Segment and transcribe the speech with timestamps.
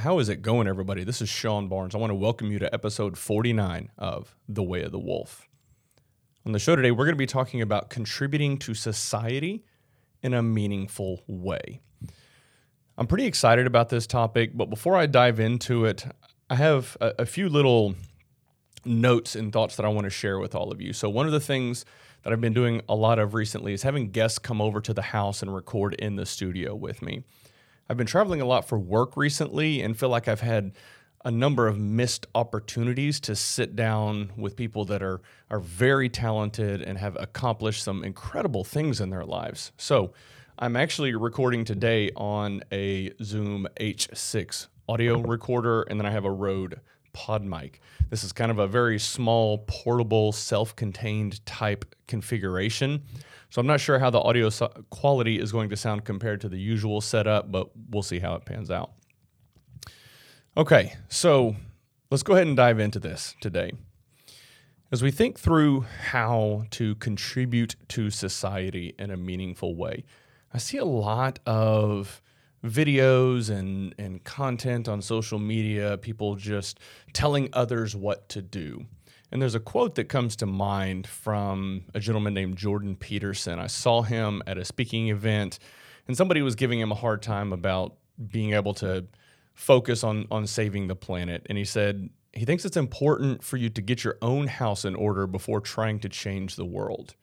[0.00, 1.04] How is it going, everybody?
[1.04, 1.94] This is Sean Barnes.
[1.94, 5.46] I want to welcome you to episode 49 of The Way of the Wolf.
[6.46, 9.62] On the show today, we're going to be talking about contributing to society
[10.22, 11.82] in a meaningful way.
[12.96, 16.06] I'm pretty excited about this topic, but before I dive into it,
[16.48, 17.94] I have a, a few little
[18.86, 20.94] notes and thoughts that I want to share with all of you.
[20.94, 21.84] So, one of the things
[22.22, 25.02] that I've been doing a lot of recently is having guests come over to the
[25.02, 27.22] house and record in the studio with me.
[27.90, 30.74] I've been traveling a lot for work recently and feel like I've had
[31.24, 35.20] a number of missed opportunities to sit down with people that are
[35.50, 39.72] are very talented and have accomplished some incredible things in their lives.
[39.76, 40.12] So,
[40.56, 46.30] I'm actually recording today on a Zoom H6 audio recorder and then I have a
[46.30, 46.78] Rode
[47.12, 47.80] pod mic.
[48.08, 53.02] This is kind of a very small, portable, self-contained type configuration.
[53.50, 56.48] So I'm not sure how the audio so- quality is going to sound compared to
[56.48, 58.92] the usual setup, but we'll see how it pans out.
[60.56, 61.56] Okay, so
[62.10, 63.72] let's go ahead and dive into this today.
[64.92, 70.04] As we think through how to contribute to society in a meaningful way,
[70.52, 72.20] I see a lot of
[72.64, 76.78] videos and, and content on social media, people just
[77.12, 78.86] telling others what to do.
[79.32, 83.58] And there's a quote that comes to mind from a gentleman named Jordan Peterson.
[83.58, 85.58] I saw him at a speaking event,
[86.08, 87.94] and somebody was giving him a hard time about
[88.30, 89.06] being able to
[89.54, 91.46] focus on on saving the planet.
[91.48, 94.94] And he said he thinks it's important for you to get your own house in
[94.94, 97.14] order before trying to change the world.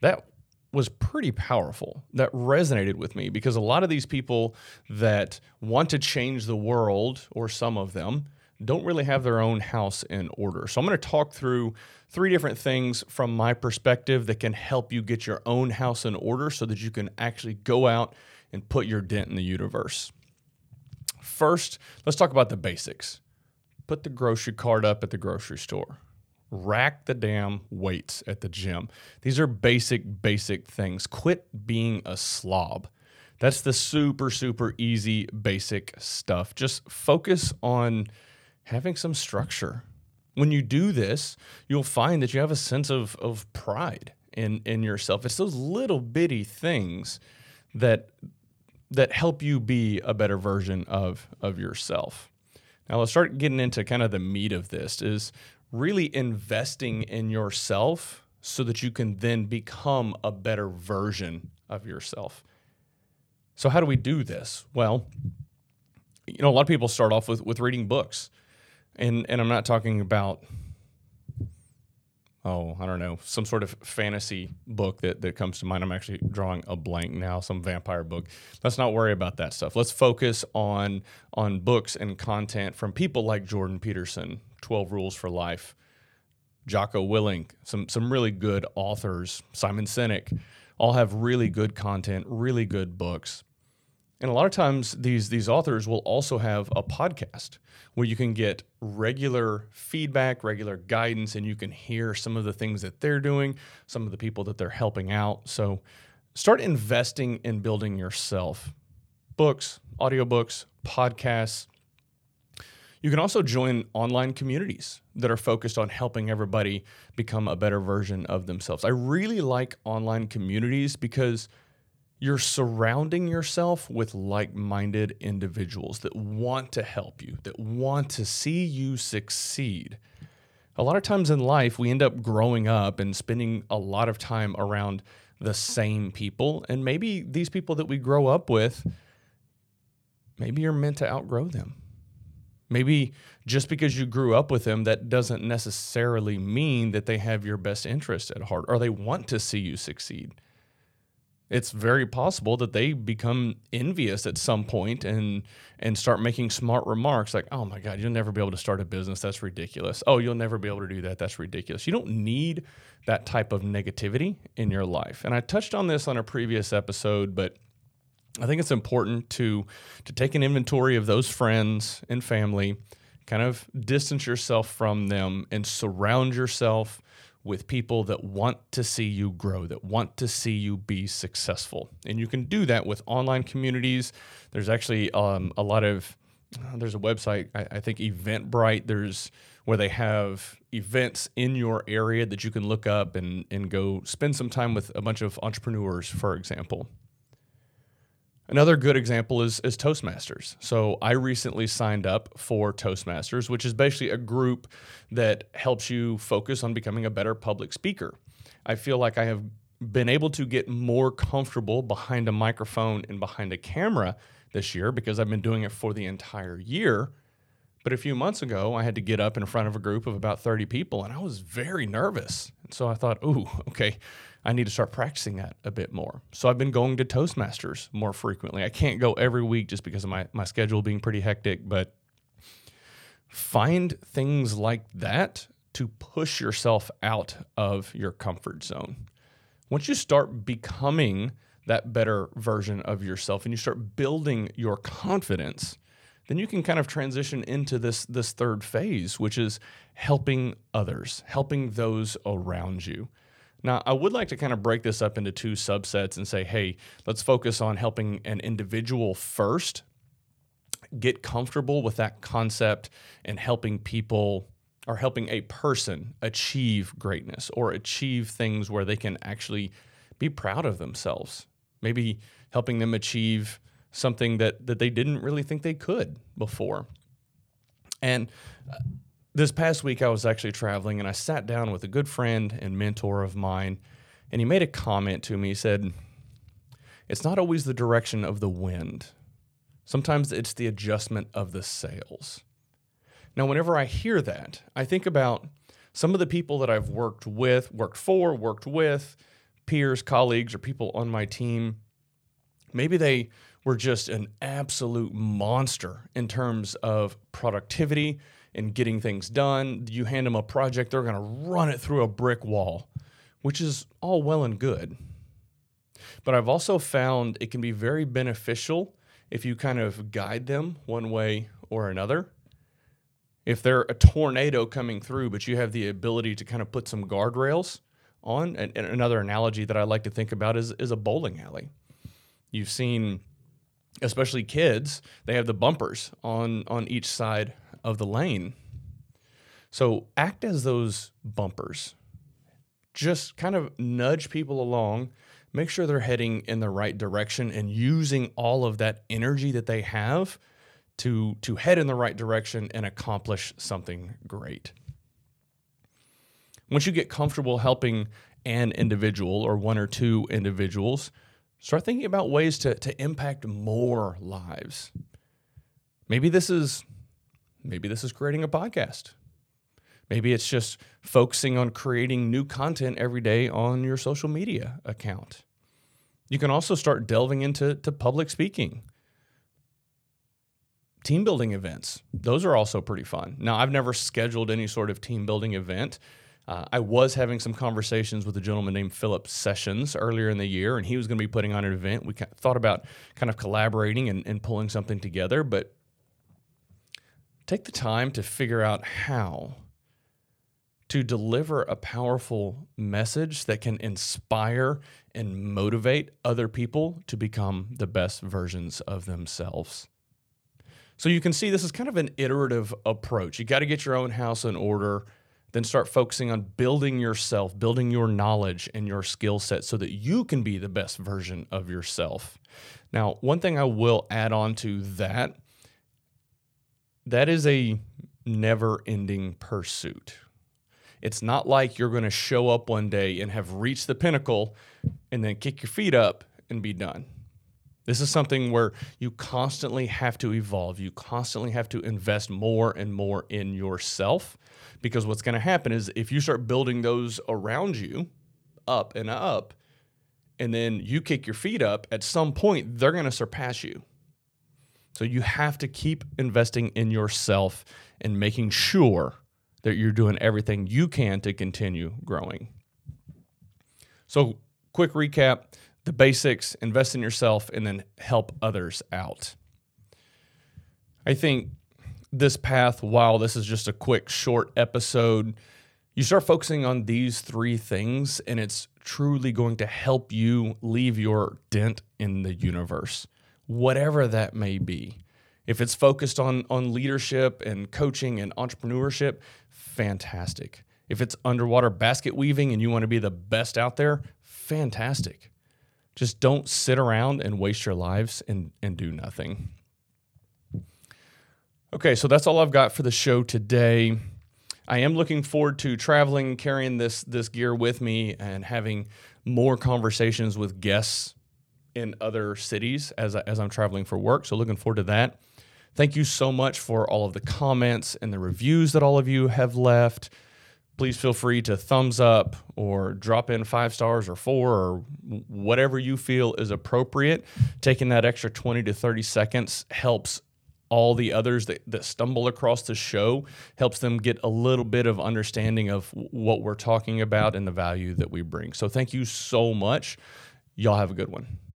[0.00, 0.26] That
[0.72, 2.02] was pretty powerful.
[2.14, 4.56] That resonated with me because a lot of these people
[4.90, 8.26] that want to change the world, or some of them,
[8.64, 10.66] don't really have their own house in order.
[10.66, 11.74] So I'm going to talk through
[12.08, 16.14] three different things from my perspective that can help you get your own house in
[16.14, 18.14] order so that you can actually go out
[18.52, 20.12] and put your dent in the universe.
[21.20, 23.20] First, let's talk about the basics.
[23.86, 25.98] Put the grocery cart up at the grocery store.
[26.50, 28.88] Rack the damn weights at the gym.
[29.22, 31.06] These are basic, basic things.
[31.06, 32.86] Quit being a slob.
[33.40, 36.54] That's the super, super easy, basic stuff.
[36.54, 38.06] Just focus on
[38.64, 39.84] having some structure.
[40.34, 41.36] When you do this,
[41.68, 45.24] you'll find that you have a sense of, of pride in, in yourself.
[45.24, 47.20] It's those little bitty things
[47.74, 48.08] that
[48.90, 52.30] that help you be a better version of of yourself.
[52.88, 55.32] Now let's start getting into kind of the meat of this is
[55.72, 62.44] really investing in yourself so that you can then become a better version of yourself.
[63.56, 64.66] So how do we do this?
[64.74, 65.06] Well,
[66.26, 68.30] you know, a lot of people start off with with reading books.
[68.96, 70.44] And and I'm not talking about
[72.44, 75.82] oh, I don't know, some sort of fantasy book that, that comes to mind.
[75.82, 78.26] I'm actually drawing a blank now, some vampire book.
[78.62, 79.74] Let's not worry about that stuff.
[79.74, 81.02] Let's focus on
[81.32, 85.74] on books and content from people like Jordan Peterson, 12 Rules for Life,
[86.66, 90.38] Jocko Willink, some some really good authors, Simon Sinek,
[90.76, 93.42] all have really good content, really good books.
[94.24, 97.58] And a lot of times these these authors will also have a podcast
[97.92, 102.52] where you can get regular feedback, regular guidance, and you can hear some of the
[102.54, 103.54] things that they're doing,
[103.86, 105.46] some of the people that they're helping out.
[105.46, 105.82] So
[106.34, 108.72] start investing in building yourself.
[109.36, 111.66] Books, audiobooks, podcasts.
[113.02, 117.78] You can also join online communities that are focused on helping everybody become a better
[117.78, 118.86] version of themselves.
[118.86, 121.50] I really like online communities because
[122.24, 128.24] you're surrounding yourself with like minded individuals that want to help you, that want to
[128.24, 129.98] see you succeed.
[130.78, 134.08] A lot of times in life, we end up growing up and spending a lot
[134.08, 135.02] of time around
[135.38, 136.64] the same people.
[136.66, 138.90] And maybe these people that we grow up with,
[140.38, 141.74] maybe you're meant to outgrow them.
[142.70, 143.12] Maybe
[143.44, 147.58] just because you grew up with them, that doesn't necessarily mean that they have your
[147.58, 150.32] best interest at heart or they want to see you succeed
[151.50, 155.42] it's very possible that they become envious at some point and
[155.78, 158.80] and start making smart remarks like oh my god you'll never be able to start
[158.80, 159.20] a business.
[159.20, 160.02] That's ridiculous.
[160.06, 161.18] Oh you'll never be able to do that.
[161.18, 161.86] That's ridiculous.
[161.86, 162.64] You don't need
[163.06, 165.24] that type of negativity in your life.
[165.24, 167.56] And i touched on this on a previous episode but
[168.40, 169.66] i think it's important to
[170.04, 172.76] to take an inventory of those friends and family
[173.26, 177.00] kind of distance yourself from them and surround yourself
[177.44, 181.90] with people that want to see you grow, that want to see you be successful.
[182.06, 184.12] And you can do that with online communities.
[184.50, 186.16] There's actually um, a lot of,
[186.74, 189.30] there's a website, I, I, think Eventbrite, there's
[189.66, 194.02] where they have events in your area that you can look up and, and go
[194.04, 196.88] spend some time with a bunch of entrepreneurs, for example.
[198.46, 200.56] Another good example is, is Toastmasters.
[200.60, 204.68] So I recently signed up for Toastmasters, which is basically a group
[205.10, 208.14] that helps you focus on becoming a better public speaker.
[208.66, 209.42] I feel like I have
[209.80, 214.16] been able to get more comfortable behind a microphone and behind a camera
[214.52, 217.10] this year because I've been doing it for the entire year.
[217.84, 220.06] But a few months ago, I had to get up in front of a group
[220.06, 222.50] of about 30 people and I was very nervous.
[222.64, 223.98] And so I thought, ooh, okay,
[224.44, 226.22] I need to start practicing that a bit more.
[226.32, 228.64] So I've been going to Toastmasters more frequently.
[228.64, 231.94] I can't go every week just because of my, my schedule being pretty hectic, but
[233.28, 238.96] find things like that to push yourself out of your comfort zone.
[239.68, 241.32] Once you start becoming
[241.66, 245.78] that better version of yourself and you start building your confidence,
[246.26, 249.60] then you can kind of transition into this this third phase, which is
[249.94, 253.08] helping others, helping those around you.
[253.62, 256.44] Now, I would like to kind of break this up into two subsets and say,
[256.44, 259.82] hey, let's focus on helping an individual first,
[261.00, 262.90] get comfortable with that concept
[263.24, 264.48] and helping people
[264.86, 269.72] or helping a person achieve greatness or achieve things where they can actually
[270.18, 271.46] be proud of themselves.
[271.80, 272.20] Maybe
[272.50, 273.60] helping them achieve
[273.94, 276.86] something that that they didn't really think they could before.
[278.02, 278.30] And
[278.70, 278.76] uh,
[279.34, 282.56] this past week, I was actually traveling and I sat down with a good friend
[282.60, 283.78] and mentor of mine,
[284.30, 285.48] and he made a comment to me.
[285.48, 285.92] He said,
[287.08, 289.06] It's not always the direction of the wind,
[289.84, 292.42] sometimes it's the adjustment of the sails.
[293.36, 295.46] Now, whenever I hear that, I think about
[295.92, 299.16] some of the people that I've worked with, worked for, worked with,
[299.66, 301.78] peers, colleagues, or people on my team.
[302.72, 303.30] Maybe they
[303.64, 308.20] were just an absolute monster in terms of productivity
[308.54, 309.86] and getting things done.
[309.90, 312.88] You hand them a project, they're going to run it through a brick wall,
[313.42, 314.96] which is all well and good.
[316.24, 318.94] But I've also found it can be very beneficial
[319.30, 322.30] if you kind of guide them one way or another.
[323.44, 326.88] If they're a tornado coming through, but you have the ability to kind of put
[326.88, 327.80] some guardrails
[328.22, 331.40] on, and, and another analogy that I like to think about is, is a bowling
[331.40, 331.68] alley.
[332.50, 333.20] You've seen,
[334.02, 338.54] especially kids, they have the bumpers on, on each side of the lane.
[339.70, 341.94] So act as those bumpers.
[342.92, 345.10] Just kind of nudge people along,
[345.52, 349.66] make sure they're heading in the right direction and using all of that energy that
[349.66, 350.38] they have
[350.98, 354.72] to, to head in the right direction and accomplish something great.
[356.70, 358.08] Once you get comfortable helping
[358.46, 361.10] an individual or one or two individuals,
[361.64, 364.92] start thinking about ways to, to impact more lives.
[366.08, 366.84] Maybe this is
[367.64, 369.14] Maybe this is creating a podcast.
[370.10, 375.44] Maybe it's just focusing on creating new content every day on your social media account.
[376.28, 378.82] You can also start delving into to public speaking.
[381.04, 383.36] Team building events, those are also pretty fun.
[383.38, 385.98] Now, I've never scheduled any sort of team building event.
[386.46, 390.46] Uh, I was having some conversations with a gentleman named Philip Sessions earlier in the
[390.46, 392.04] year, and he was going to be putting on an event.
[392.04, 395.74] We thought about kind of collaborating and, and pulling something together, but
[397.46, 399.56] take the time to figure out how
[400.88, 404.80] to deliver a powerful message that can inspire
[405.14, 409.88] and motivate other people to become the best versions of themselves.
[410.96, 413.38] So you can see this is kind of an iterative approach.
[413.38, 415.06] You got to get your own house in order,
[415.54, 419.92] then start focusing on building yourself, building your knowledge and your skill set so that
[419.92, 422.38] you can be the best version of yourself.
[422.92, 425.36] Now, one thing I will add on to that
[427.06, 427.78] that is a
[428.26, 430.16] never ending pursuit.
[431.00, 434.56] It's not like you're going to show up one day and have reached the pinnacle
[435.12, 437.04] and then kick your feet up and be done.
[437.84, 440.80] This is something where you constantly have to evolve.
[440.80, 444.38] You constantly have to invest more and more in yourself
[444.80, 448.08] because what's going to happen is if you start building those around you
[448.66, 449.54] up and up,
[450.38, 453.82] and then you kick your feet up, at some point they're going to surpass you.
[454.92, 457.64] So you have to keep investing in yourself
[458.00, 459.14] and making sure
[459.62, 462.48] that you're doing everything you can to continue growing.
[464.06, 464.38] So,
[464.72, 465.44] quick recap
[465.84, 469.34] the basics invest in yourself and then help others out.
[471.06, 471.50] I think
[472.12, 475.34] this path, while this is just a quick, short episode,
[475.94, 480.98] you start focusing on these three things, and it's truly going to help you leave
[480.98, 483.06] your dent in the universe
[483.46, 484.98] whatever that may be.
[485.46, 489.18] If it's focused on, on leadership and coaching and entrepreneurship,
[489.50, 490.64] fantastic.
[490.88, 495.30] If it's underwater basket weaving and you want to be the best out there, fantastic.
[495.94, 499.50] Just don't sit around and waste your lives and, and do nothing.
[501.72, 503.98] Okay, so that's all I've got for the show today.
[504.66, 508.86] I am looking forward to traveling, carrying this this gear with me, and having
[509.24, 511.14] more conversations with guests
[511.74, 514.24] in other cities as, as I'm traveling for work.
[514.26, 515.20] So looking forward to that.
[515.74, 519.08] Thank you so much for all of the comments and the reviews that all of
[519.08, 520.10] you have left.
[520.76, 524.84] Please feel free to thumbs up or drop in five stars or four or
[525.28, 527.24] whatever you feel is appropriate.
[527.60, 530.20] Taking that extra 20 to 30 seconds helps
[530.70, 533.24] all the others that, that stumble across the show,
[533.56, 537.52] helps them get a little bit of understanding of what we're talking about and the
[537.52, 538.52] value that we bring.
[538.52, 539.96] So thank you so much.
[540.56, 541.38] Y'all have a good one.